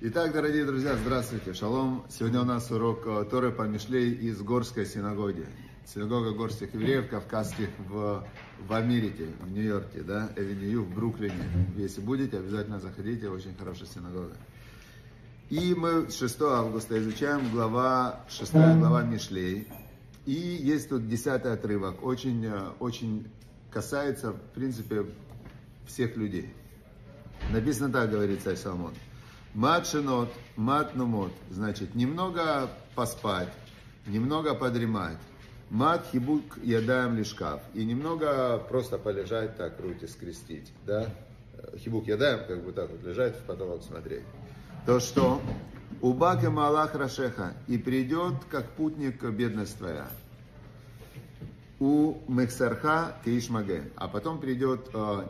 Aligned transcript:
Итак, 0.00 0.32
дорогие 0.32 0.64
друзья, 0.64 0.96
здравствуйте, 0.96 1.54
шалом. 1.54 2.04
Сегодня 2.08 2.40
у 2.40 2.44
нас 2.44 2.68
урок 2.72 3.06
э, 3.06 3.24
Торы 3.30 3.52
по 3.52 3.62
Мишлей 3.62 4.14
из 4.14 4.42
Горской 4.42 4.86
синагоги. 4.86 5.46
Синагога 5.86 6.32
горских 6.32 6.74
евреев, 6.74 7.08
кавказских 7.08 7.68
в, 7.78 8.26
в 8.58 8.72
Америке, 8.72 9.28
в 9.40 9.52
Нью-Йорке, 9.52 10.02
да, 10.02 10.32
Эвеню, 10.34 10.82
в 10.82 10.92
Бруклине. 10.92 11.44
Если 11.76 12.00
будете, 12.00 12.38
обязательно 12.38 12.80
заходите, 12.80 13.28
очень 13.28 13.54
хорошая 13.54 13.86
синагога. 13.86 14.36
И 15.48 15.76
мы 15.76 16.10
6 16.10 16.42
августа 16.42 16.98
изучаем 16.98 17.52
глава, 17.52 18.24
6 18.28 18.52
глава 18.52 19.04
Мишлей. 19.04 19.68
И 20.26 20.32
есть 20.32 20.88
тут 20.88 21.06
10 21.06 21.44
отрывок, 21.44 22.02
очень, 22.02 22.44
э, 22.46 22.70
очень 22.80 23.28
касается, 23.70 24.32
в 24.32 24.40
принципе, 24.54 25.06
всех 25.90 26.16
людей. 26.16 26.52
Написано 27.52 27.92
так, 27.92 28.10
говорит 28.10 28.42
царь 28.42 28.56
Соломон. 28.56 28.94
Мат 29.54 29.86
шинот, 29.86 30.32
мат 30.56 30.94
нумот. 30.94 31.32
Значит, 31.50 31.94
немного 31.94 32.70
поспать, 32.94 33.52
немного 34.06 34.54
подремать. 34.54 35.18
Мат 35.70 36.06
хибук 36.10 36.58
ядаем 36.62 37.16
лишкаф. 37.16 37.60
И 37.74 37.84
немного 37.84 38.58
просто 38.58 38.98
полежать 38.98 39.56
так, 39.56 39.78
руки 39.80 40.06
скрестить. 40.06 40.72
Да? 40.86 41.08
Хибук 41.76 42.06
ядаем, 42.06 42.46
как 42.46 42.64
бы 42.64 42.72
так 42.72 42.90
вот 42.90 43.02
лежать, 43.04 43.36
в 43.36 43.42
потолок 43.42 43.82
смотреть. 43.82 44.24
То 44.86 44.98
что? 45.00 45.40
Убак 46.00 46.42
и 46.44 46.48
Малах 46.48 46.94
Рашеха. 46.94 47.54
И 47.68 47.78
придет, 47.78 48.34
как 48.50 48.70
путник, 48.70 49.22
бедность 49.22 49.78
твоя. 49.78 50.08
У 51.80 52.18
Мексарха 52.28 53.16
Кишмаген. 53.24 53.90
А 53.96 54.06
потом 54.06 54.38
придет 54.38 54.90
э, 54.92 55.26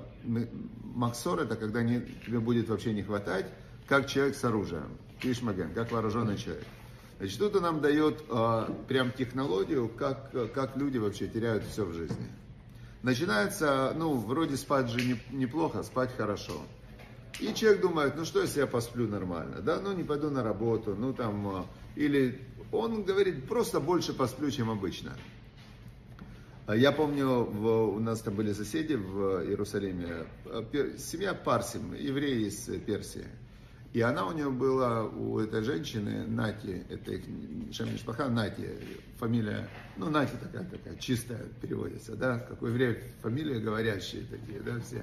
Максор, 0.82 1.40
это 1.40 1.56
когда 1.56 1.82
не, 1.82 2.00
тебе 2.26 2.40
будет 2.40 2.68
вообще 2.68 2.92
не 2.92 3.02
хватать 3.02 3.46
как 3.86 4.06
человек 4.06 4.36
с 4.36 4.44
оружием, 4.44 4.98
Ишмаген, 5.22 5.74
как 5.74 5.90
вооруженный 5.90 6.36
человек. 6.36 6.64
Значит, 7.18 7.42
он 7.42 7.62
нам 7.62 7.80
дает 7.80 8.22
э, 8.28 8.68
прям 8.88 9.12
технологию, 9.12 9.88
как, 9.88 10.32
как 10.52 10.76
люди 10.76 10.98
вообще 10.98 11.28
теряют 11.28 11.64
все 11.64 11.84
в 11.84 11.92
жизни. 11.92 12.28
Начинается, 13.02 13.92
ну, 13.96 14.14
вроде 14.14 14.56
спать 14.56 14.88
же 14.90 15.04
не, 15.04 15.20
неплохо, 15.30 15.82
спать 15.82 16.10
хорошо. 16.16 16.60
И 17.40 17.54
человек 17.54 17.80
думает, 17.80 18.14
ну 18.16 18.24
что, 18.24 18.40
если 18.42 18.60
я 18.60 18.66
посплю 18.66 19.08
нормально, 19.08 19.60
да, 19.60 19.80
ну 19.80 19.92
не 19.92 20.02
пойду 20.02 20.30
на 20.30 20.42
работу, 20.42 20.94
ну 20.94 21.12
там, 21.12 21.66
или 21.96 22.40
он 22.72 23.02
говорит, 23.02 23.48
просто 23.48 23.80
больше 23.80 24.12
посплю, 24.12 24.50
чем 24.50 24.70
обычно. 24.70 25.12
Я 26.76 26.92
помню, 26.92 27.44
в, 27.44 27.66
у 27.94 27.98
нас 28.00 28.20
там 28.20 28.34
были 28.34 28.52
соседи 28.52 28.94
в 28.94 29.44
Иерусалиме, 29.46 30.26
семья 30.98 31.34
Парсим, 31.34 31.94
евреи 31.94 32.48
из 32.48 32.64
Персии. 32.84 33.26
И 33.92 34.00
она 34.02 34.26
у 34.26 34.32
нее 34.32 34.50
была, 34.50 35.04
у 35.04 35.40
этой 35.40 35.62
женщины, 35.62 36.24
Нати, 36.24 36.84
это 36.88 37.12
их 37.12 37.24
Шамишпаха, 37.74 38.28
Нати, 38.28 38.68
фамилия, 39.18 39.68
ну, 39.96 40.10
Нати 40.10 40.36
такая, 40.40 40.64
такая, 40.64 40.96
чистая 40.96 41.44
переводится, 41.60 42.14
да, 42.14 42.38
как 42.38 42.62
у 42.62 42.66
евреев 42.66 42.98
фамилии 43.20 43.58
говорящие 43.58 44.26
такие, 44.30 44.60
да, 44.60 44.78
все. 44.80 45.02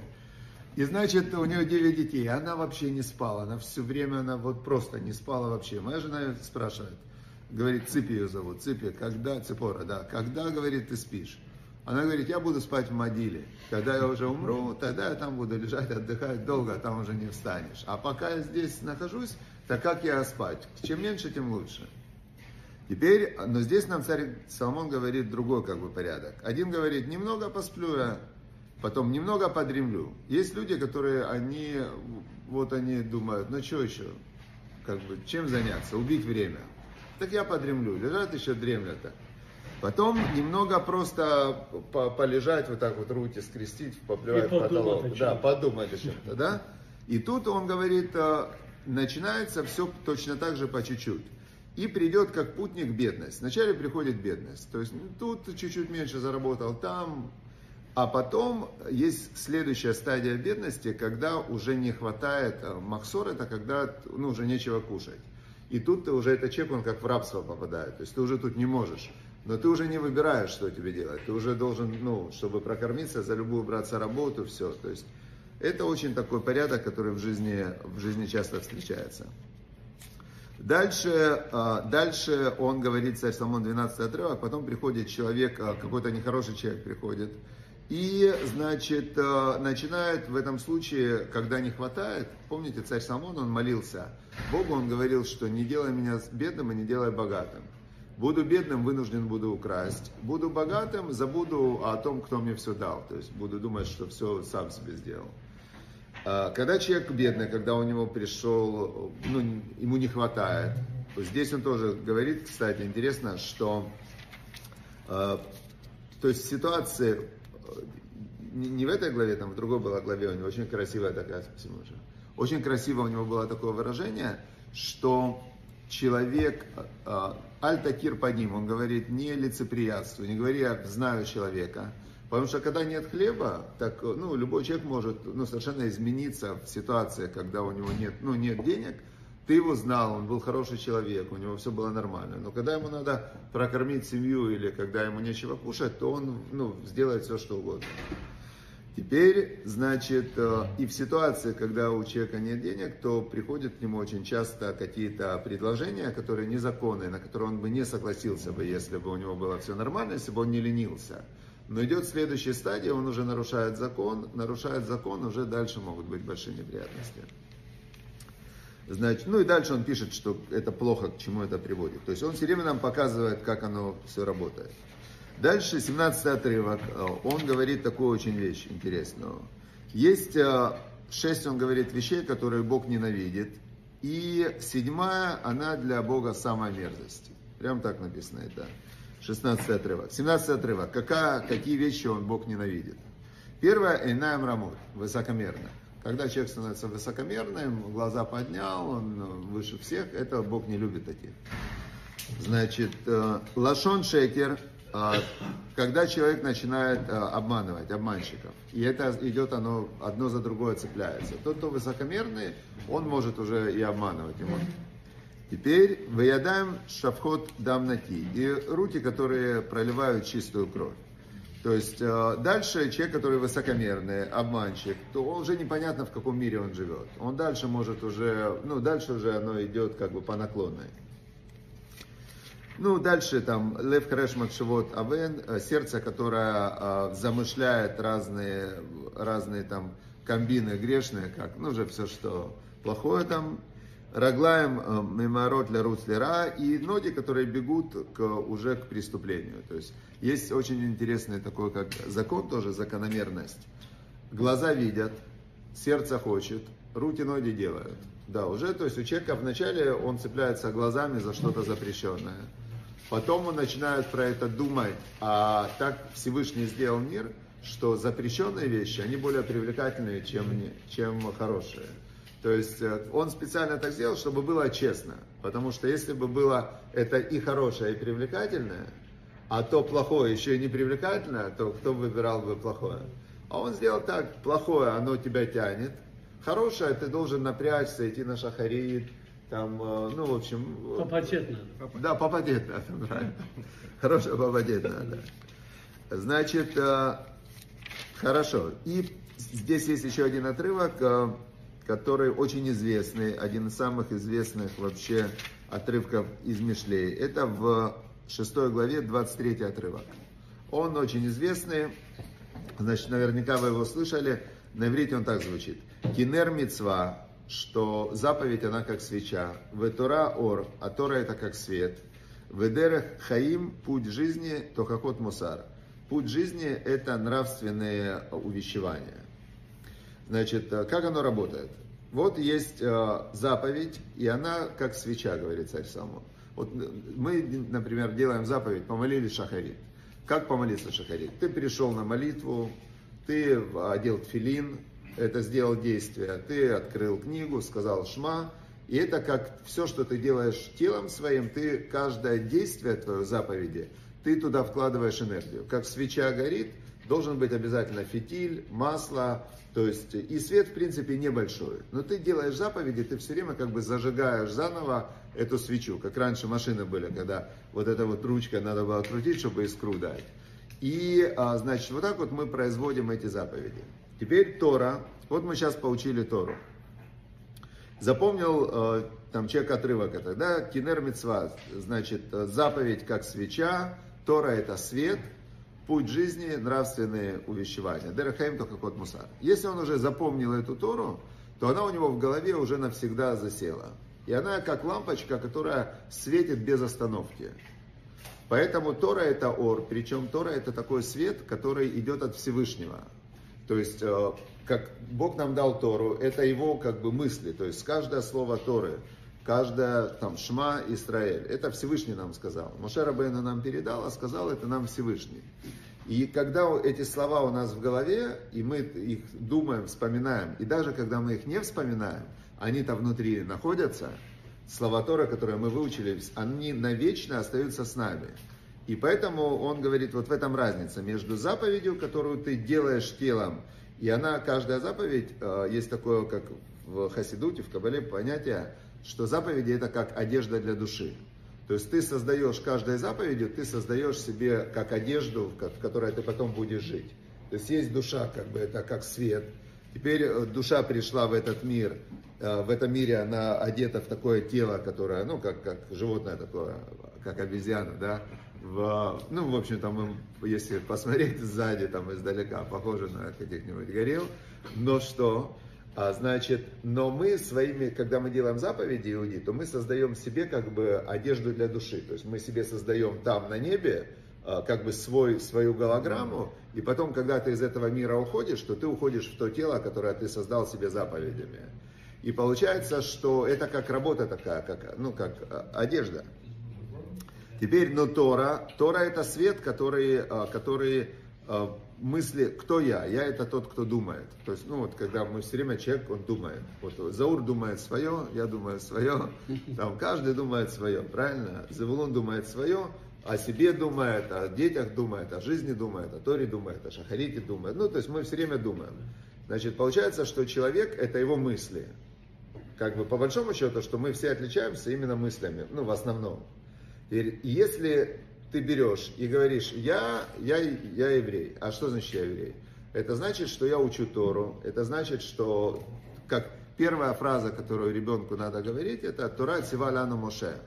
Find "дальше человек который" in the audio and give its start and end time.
221.99-223.39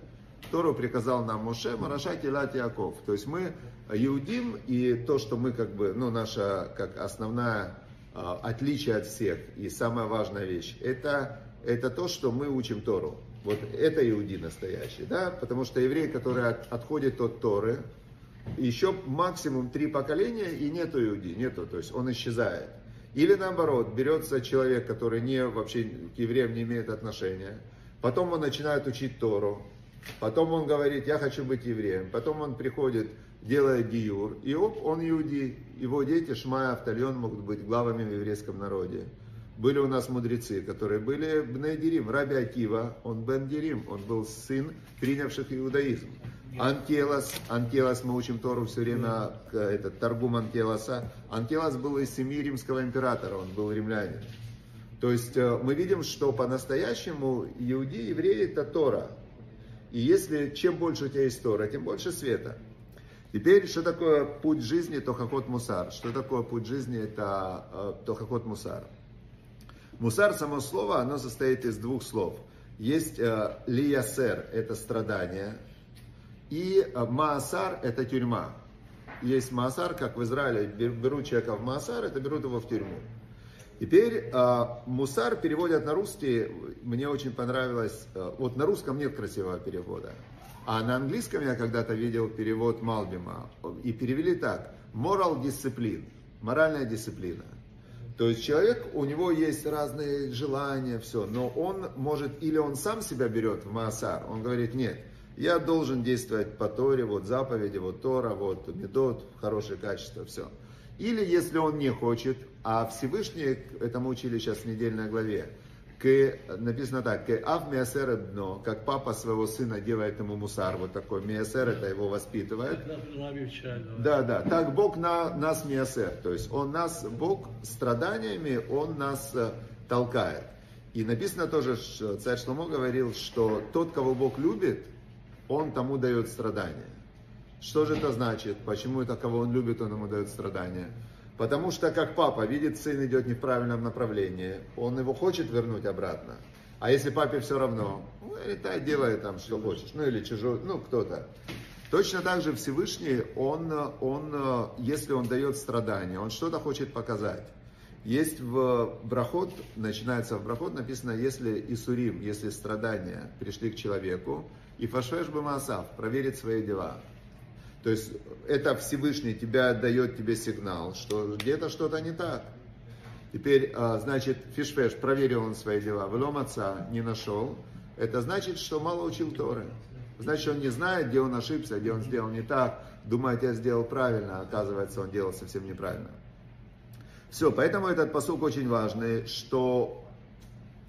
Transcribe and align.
Тору 0.50 0.74
приказал 0.74 1.24
нам 1.24 1.44
Моше, 1.44 1.76
Мараша 1.76 2.16
Килат 2.16 2.54
Яков. 2.54 2.96
То 3.06 3.12
есть 3.12 3.26
мы 3.26 3.52
иудим, 3.92 4.58
и 4.66 4.94
то, 4.94 5.18
что 5.18 5.36
мы 5.36 5.52
как 5.52 5.74
бы, 5.74 5.92
ну, 5.94 6.10
наша 6.10 6.72
как 6.76 6.98
основная 6.98 7.76
а, 8.14 8.40
отличие 8.42 8.96
от 8.96 9.06
всех 9.06 9.38
и 9.56 9.68
самая 9.68 10.06
важная 10.06 10.44
вещь, 10.44 10.76
это, 10.80 11.40
это 11.64 11.90
то, 11.90 12.08
что 12.08 12.32
мы 12.32 12.48
учим 12.48 12.82
Тору. 12.82 13.20
Вот 13.44 13.58
это 13.72 14.08
иуди 14.08 14.36
настоящий, 14.36 15.04
да, 15.04 15.30
потому 15.30 15.64
что 15.64 15.80
еврей, 15.80 16.08
который 16.08 16.46
от, 16.46 16.70
отходит 16.70 17.20
от 17.20 17.40
Торы, 17.40 17.78
еще 18.58 18.94
максимум 19.06 19.70
три 19.70 19.86
поколения 19.86 20.50
и 20.50 20.70
нету 20.70 21.02
иуди, 21.02 21.34
нету, 21.34 21.66
то 21.66 21.78
есть 21.78 21.94
он 21.94 22.10
исчезает. 22.12 22.68
Или 23.14 23.34
наоборот, 23.34 23.94
берется 23.94 24.40
человек, 24.40 24.86
который 24.86 25.20
не, 25.20 25.44
вообще 25.44 25.84
к 26.14 26.18
евреям 26.18 26.54
не 26.54 26.62
имеет 26.62 26.90
отношения, 26.90 27.58
потом 28.02 28.32
он 28.32 28.40
начинает 28.40 28.86
учить 28.86 29.18
Тору, 29.18 29.62
потом 30.20 30.52
он 30.52 30.66
говорит, 30.66 31.06
я 31.06 31.18
хочу 31.18 31.44
быть 31.44 31.64
евреем, 31.64 32.10
потом 32.10 32.42
он 32.42 32.54
приходит, 32.56 33.08
делает 33.42 33.90
диюр, 33.90 34.36
и 34.42 34.54
оп, 34.54 34.84
он 34.84 35.00
иуди, 35.00 35.56
его 35.78 36.02
дети, 36.02 36.34
Шмая, 36.34 36.72
Автальон 36.72 37.16
могут 37.16 37.40
быть 37.40 37.64
главами 37.64 38.04
в 38.04 38.12
еврейском 38.12 38.58
народе. 38.58 39.06
Были 39.60 39.78
у 39.78 39.86
нас 39.86 40.08
мудрецы, 40.08 40.62
которые 40.62 41.00
были 41.00 41.42
Бнедирим. 41.42 42.08
Раби 42.08 42.34
Акива, 42.34 42.96
он 43.04 43.26
Бен 43.26 43.46
Дирим, 43.46 43.84
он 43.90 44.00
был 44.00 44.24
сын 44.24 44.72
принявших 45.00 45.52
иудаизм. 45.52 46.08
Антелас, 46.58 47.34
Антелас, 47.46 48.02
мы 48.02 48.16
учим 48.16 48.38
Тору 48.38 48.64
все 48.64 48.80
время, 48.80 49.32
этот 49.52 49.98
Таргум 49.98 50.36
Антеласа. 50.36 51.12
Антелас 51.28 51.76
был 51.76 51.98
из 51.98 52.08
семьи 52.08 52.40
римского 52.40 52.82
императора, 52.82 53.36
он 53.36 53.48
был 53.48 53.70
римлянин. 53.70 54.22
То 54.98 55.12
есть 55.12 55.36
э, 55.36 55.58
мы 55.62 55.74
видим, 55.74 56.04
что 56.04 56.32
по-настоящему 56.32 57.46
иуди, 57.58 58.08
евреи 58.08 58.50
это 58.50 58.64
Тора. 58.64 59.10
И 59.90 60.00
если 60.00 60.54
чем 60.54 60.76
больше 60.76 61.04
у 61.04 61.08
тебя 61.08 61.24
есть 61.24 61.42
Тора, 61.42 61.66
тем 61.66 61.84
больше 61.84 62.12
света. 62.12 62.56
Теперь, 63.34 63.66
что 63.66 63.82
такое 63.82 64.24
путь 64.24 64.62
жизни, 64.62 65.00
Тохахот 65.00 65.48
Мусар? 65.48 65.92
Что 65.92 66.12
такое 66.12 66.42
путь 66.44 66.66
жизни, 66.66 66.98
это 66.98 67.66
э, 67.72 67.92
Тохахот 68.06 68.46
Мусар? 68.46 68.84
Мусар, 70.00 70.32
само 70.32 70.60
слово, 70.60 71.00
оно 71.00 71.18
состоит 71.18 71.66
из 71.66 71.76
двух 71.76 72.02
слов. 72.02 72.40
Есть 72.78 73.18
э, 73.18 73.58
лиясер, 73.66 74.46
это 74.50 74.74
страдание, 74.74 75.58
и 76.48 76.80
э, 76.82 77.04
маасар, 77.04 77.78
это 77.82 78.06
тюрьма. 78.06 78.54
Есть 79.20 79.52
маасар, 79.52 79.92
как 79.92 80.16
в 80.16 80.22
Израиле, 80.22 80.66
берут 80.88 81.26
человека 81.26 81.54
в 81.54 81.62
маасар, 81.62 82.04
это 82.04 82.18
берут 82.18 82.44
его 82.44 82.60
в 82.60 82.66
тюрьму. 82.66 82.98
Теперь 83.78 84.30
э, 84.32 84.64
мусар 84.86 85.36
переводят 85.36 85.84
на 85.84 85.92
русский, 85.92 86.50
мне 86.82 87.06
очень 87.06 87.32
понравилось, 87.32 88.06
э, 88.14 88.32
вот 88.38 88.56
на 88.56 88.64
русском 88.64 88.96
нет 88.96 89.14
красивого 89.14 89.58
перевода, 89.58 90.14
а 90.64 90.82
на 90.82 90.96
английском 90.96 91.42
я 91.42 91.54
когда-то 91.54 91.92
видел 91.92 92.30
перевод 92.30 92.80
Малбима, 92.80 93.50
и 93.84 93.92
перевели 93.92 94.34
так, 94.34 94.74
moral 94.94 95.42
discipline, 95.42 96.08
моральная 96.40 96.86
дисциплина. 96.86 97.44
То 98.20 98.28
есть 98.28 98.44
человек, 98.44 98.86
у 98.92 99.06
него 99.06 99.30
есть 99.30 99.64
разные 99.64 100.30
желания, 100.30 100.98
все, 100.98 101.24
но 101.24 101.48
он 101.48 101.90
может, 101.96 102.42
или 102.42 102.58
он 102.58 102.76
сам 102.76 103.00
себя 103.00 103.28
берет 103.28 103.64
в 103.64 103.72
Маасар, 103.72 104.26
он 104.28 104.42
говорит, 104.42 104.74
нет, 104.74 105.00
я 105.38 105.58
должен 105.58 106.02
действовать 106.02 106.58
по 106.58 106.68
Торе, 106.68 107.06
вот 107.06 107.24
заповеди, 107.24 107.78
вот 107.78 108.02
Тора, 108.02 108.34
вот 108.34 108.68
Медот, 108.76 109.24
хорошее 109.40 109.78
качество, 109.78 110.26
все. 110.26 110.50
Или 110.98 111.24
если 111.24 111.56
он 111.56 111.78
не 111.78 111.88
хочет, 111.88 112.36
а 112.62 112.84
Всевышний, 112.88 113.56
это 113.80 114.00
мы 114.00 114.10
учили 114.10 114.38
сейчас 114.38 114.58
в 114.58 114.64
недельной 114.66 115.08
главе, 115.08 115.56
к, 116.00 116.38
написано 116.58 117.02
так, 117.02 117.26
к 117.26 117.42
ав 117.44 117.70
миасер 117.70 118.16
дно, 118.16 118.60
как 118.64 118.86
папа 118.86 119.12
своего 119.12 119.46
сына 119.46 119.80
делает 119.80 120.18
ему 120.18 120.34
мусар, 120.34 120.76
вот 120.78 120.92
такой 120.92 121.22
миасер, 121.22 121.68
это 121.68 121.86
его 121.86 122.08
воспитывает. 122.08 122.86
Да, 123.98 124.22
да, 124.22 124.40
так 124.40 124.74
Бог 124.74 124.96
на, 124.96 125.36
нас 125.36 125.64
миасер, 125.66 126.12
то 126.22 126.32
есть 126.32 126.50
он 126.52 126.72
нас, 126.72 127.04
Бог 127.04 127.48
страданиями, 127.62 128.64
он 128.70 128.96
нас 128.96 129.32
э, 129.34 129.50
толкает. 129.88 130.44
И 130.94 131.04
написано 131.04 131.46
тоже, 131.46 131.76
что 131.76 132.16
царь 132.16 132.38
Шломо 132.38 132.66
говорил, 132.66 133.12
что 133.12 133.62
тот, 133.72 133.92
кого 133.92 134.14
Бог 134.14 134.38
любит, 134.38 134.86
он 135.48 135.72
тому 135.72 135.98
дает 135.98 136.28
страдания. 136.28 136.88
Что 137.60 137.84
же 137.84 137.96
это 137.96 138.10
значит? 138.10 138.56
Почему 138.64 139.02
это, 139.02 139.16
кого 139.16 139.40
он 139.40 139.52
любит, 139.52 139.82
он 139.82 139.92
ему 139.92 140.08
дает 140.08 140.28
страдания? 140.28 140.90
Потому 141.40 141.70
что 141.70 141.90
как 141.90 142.16
папа 142.16 142.44
видит, 142.44 142.76
сын 142.76 143.02
идет 143.06 143.26
не 143.26 143.32
в 143.32 143.40
правильном 143.40 143.82
направлении, 143.82 144.56
он 144.76 144.98
его 144.98 145.14
хочет 145.14 145.50
вернуть 145.50 145.86
обратно. 145.86 146.36
А 146.80 146.90
если 146.90 147.08
папе 147.08 147.40
все 147.40 147.58
равно, 147.58 148.04
ну, 148.20 148.36
летай, 148.46 148.78
делай 148.78 149.16
там, 149.16 149.38
что 149.38 149.58
хочешь. 149.58 149.92
Ну, 149.94 150.02
или 150.06 150.22
чужой, 150.22 150.60
ну, 150.62 150.76
кто-то. 150.76 151.26
Точно 151.90 152.20
так 152.20 152.42
же 152.42 152.52
Всевышний, 152.52 153.22
он, 153.36 153.72
он, 154.02 154.70
если 154.76 155.14
он 155.14 155.28
дает 155.28 155.56
страдания, 155.56 156.20
он 156.20 156.28
что-то 156.28 156.60
хочет 156.60 156.92
показать. 156.92 157.48
Есть 158.04 158.40
в 158.40 158.98
Брахот, 159.04 159.50
начинается 159.76 160.36
в 160.36 160.44
Брахот, 160.44 160.74
написано, 160.74 161.12
если 161.12 161.64
Исурим, 161.70 162.20
если 162.20 162.50
страдания 162.50 163.32
пришли 163.40 163.70
к 163.70 163.76
человеку, 163.76 164.44
и 164.76 164.86
фашвеш 164.86 165.28
бы 165.28 165.40
масав, 165.40 165.90
проверить 165.96 166.36
свои 166.36 166.62
дела. 166.62 167.00
То 167.82 167.90
есть 167.90 168.12
это 168.46 168.76
Всевышний 168.76 169.34
тебя 169.34 169.72
дает 169.72 170.16
тебе 170.16 170.36
сигнал, 170.36 170.94
что 170.94 171.36
где-то 171.36 171.70
что-то 171.70 172.00
не 172.00 172.12
так. 172.12 172.44
Теперь, 173.32 173.72
а, 173.74 173.98
значит, 173.98 174.38
Фишфеш 174.54 174.96
проверил 174.96 175.44
он 175.44 175.54
свои 175.54 175.80
дела, 175.80 176.06
влом 176.06 176.36
отца 176.36 176.88
не 176.90 177.00
нашел. 177.00 177.56
Это 177.96 178.20
значит, 178.22 178.58
что 178.58 178.80
мало 178.80 179.04
учил 179.04 179.30
Торы. 179.30 179.66
Значит, 180.18 180.48
он 180.48 180.60
не 180.60 180.68
знает, 180.68 181.08
где 181.08 181.20
он 181.20 181.34
ошибся, 181.34 181.78
где 181.78 181.92
он 181.92 182.02
сделал 182.02 182.28
не 182.28 182.42
так. 182.42 182.82
Думает, 183.04 183.42
я 183.42 183.54
сделал 183.54 183.84
правильно, 183.84 184.40
оказывается, 184.40 185.00
он 185.00 185.10
делал 185.10 185.32
совсем 185.32 185.66
неправильно. 185.66 186.10
Все, 187.30 187.50
поэтому 187.50 187.86
этот 187.86 188.12
посук 188.12 188.42
очень 188.42 188.68
важный, 188.68 189.26
что 189.26 190.04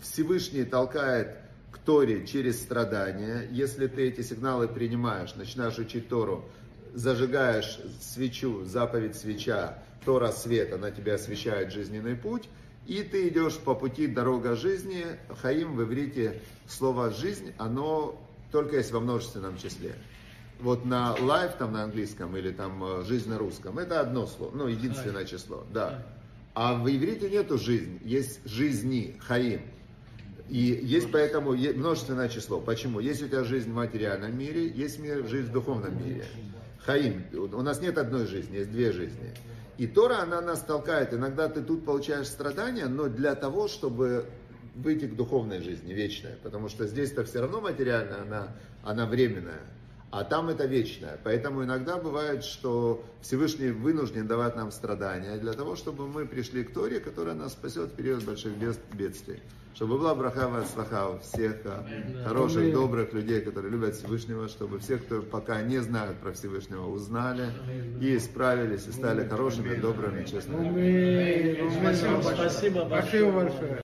Всевышний 0.02 0.66
толкает 0.66 1.38
к 1.72 1.78
Торе 1.78 2.26
через 2.26 2.62
страдания. 2.62 3.48
Если 3.52 3.88
ты 3.88 4.10
эти 4.10 4.22
сигналы 4.22 4.68
принимаешь, 4.68 5.36
начинаешь 5.36 5.78
учить 5.78 6.10
Тору, 6.10 6.50
зажигаешь 6.94 7.80
свечу, 8.02 8.66
заповедь 8.66 9.16
свеча, 9.16 9.80
Тора 10.06 10.32
свет, 10.32 10.74
она 10.74 10.92
тебя 10.92 11.16
освещает 11.16 11.72
жизненный 11.72 12.16
путь, 12.16 12.50
и 12.88 13.04
ты 13.04 13.28
идешь 13.28 13.58
по 13.58 13.76
пути 13.76 14.08
дорога 14.08 14.56
жизни. 14.56 15.06
Хаим 15.42 15.76
в 15.76 15.84
иврите 15.84 16.42
слово 16.68 17.12
жизнь, 17.12 17.54
оно 17.58 18.20
только 18.52 18.78
есть 18.78 18.92
во 18.92 19.00
множественном 19.00 19.58
числе. 19.58 19.96
Вот 20.60 20.86
на 20.86 21.16
life 21.18 21.58
там 21.58 21.74
на 21.74 21.84
английском 21.84 22.36
или 22.38 22.52
там 22.52 22.84
э, 22.84 23.04
жизнь 23.04 23.30
на 23.30 23.38
русском, 23.38 23.80
это 23.80 24.00
одно 24.00 24.28
слово, 24.28 24.52
ну 24.56 24.68
единственное 24.68 25.26
число, 25.26 25.66
да. 25.74 26.06
А 26.54 26.76
в 26.76 26.88
иврите 26.88 27.30
нету 27.30 27.58
жизнь, 27.58 28.00
есть 28.04 28.46
жизни, 28.46 29.16
хаим. 29.20 29.62
И 30.50 30.58
есть 30.60 31.12
поэтому 31.12 31.54
множественное 31.54 32.28
число. 32.28 32.60
Почему? 32.60 33.00
Есть 33.00 33.24
у 33.24 33.28
тебя 33.28 33.46
жизнь 33.46 33.72
в 33.72 33.74
материальном 33.74 34.38
мире, 34.38 34.68
есть 34.68 35.00
мир, 35.00 35.26
жизнь 35.26 35.48
в 35.48 35.52
духовном 35.54 35.98
мире. 36.06 36.26
Хаим. 36.86 37.26
У 37.34 37.62
нас 37.62 37.80
нет 37.82 37.98
одной 37.98 38.26
жизни, 38.26 38.58
есть 38.58 38.72
две 38.72 38.92
жизни. 38.92 39.34
И 39.78 39.88
Тора, 39.88 40.22
она 40.22 40.42
нас 40.42 40.62
толкает. 40.62 41.14
Иногда 41.14 41.48
ты 41.48 41.62
тут 41.62 41.86
получаешь 41.86 42.28
страдания, 42.28 42.88
но 42.88 43.08
для 43.08 43.36
того, 43.36 43.68
чтобы 43.68 44.26
выйти 44.76 45.06
к 45.06 45.16
духовной 45.16 45.62
жизни, 45.62 45.94
вечной. 45.94 46.34
Потому 46.44 46.70
что 46.70 46.88
здесь-то 46.88 47.24
все 47.24 47.42
равно 47.42 47.62
материально, 47.62 48.22
она, 48.22 48.48
она 48.84 49.06
временная. 49.06 49.62
А 50.12 50.26
там 50.26 50.50
это 50.50 50.66
вечное. 50.66 51.18
Поэтому 51.24 51.64
иногда 51.64 51.98
бывает, 51.98 52.44
что 52.44 53.02
Всевышний 53.22 53.72
вынужден 53.72 54.28
давать 54.28 54.58
нам 54.58 54.72
страдания 54.72 55.38
для 55.38 55.54
того, 55.54 55.78
чтобы 55.78 56.08
мы 56.08 56.26
пришли 56.26 56.66
к 56.66 56.74
Торе, 56.74 57.00
которая 57.00 57.34
нас 57.34 57.54
спасет 57.54 57.92
в 57.92 57.96
период 57.96 58.24
больших 58.26 58.52
бедствий. 58.58 59.42
Чтобы 59.74 59.98
была 59.98 60.14
браха 60.14 60.50
васлаха 60.50 61.18
всех 61.20 61.64
да. 61.64 61.86
хороших, 62.26 62.74
добрых 62.74 63.14
людей, 63.14 63.40
которые 63.40 63.72
любят 63.72 63.96
Всевышнего, 63.96 64.50
чтобы 64.50 64.80
все, 64.80 64.98
кто 64.98 65.22
пока 65.22 65.62
не 65.62 65.80
знают 65.80 66.18
про 66.18 66.34
Всевышнего, 66.34 66.88
узнали 66.88 67.48
и 68.02 68.18
исправились, 68.18 68.88
и 68.88 68.92
стали 68.92 69.26
хорошими, 69.26 69.76
добрыми, 69.76 70.26
честными. 70.26 71.70
Спасибо 71.80 72.16
большое. 72.22 72.50
Спасибо 72.50 73.32
большое. 73.32 73.82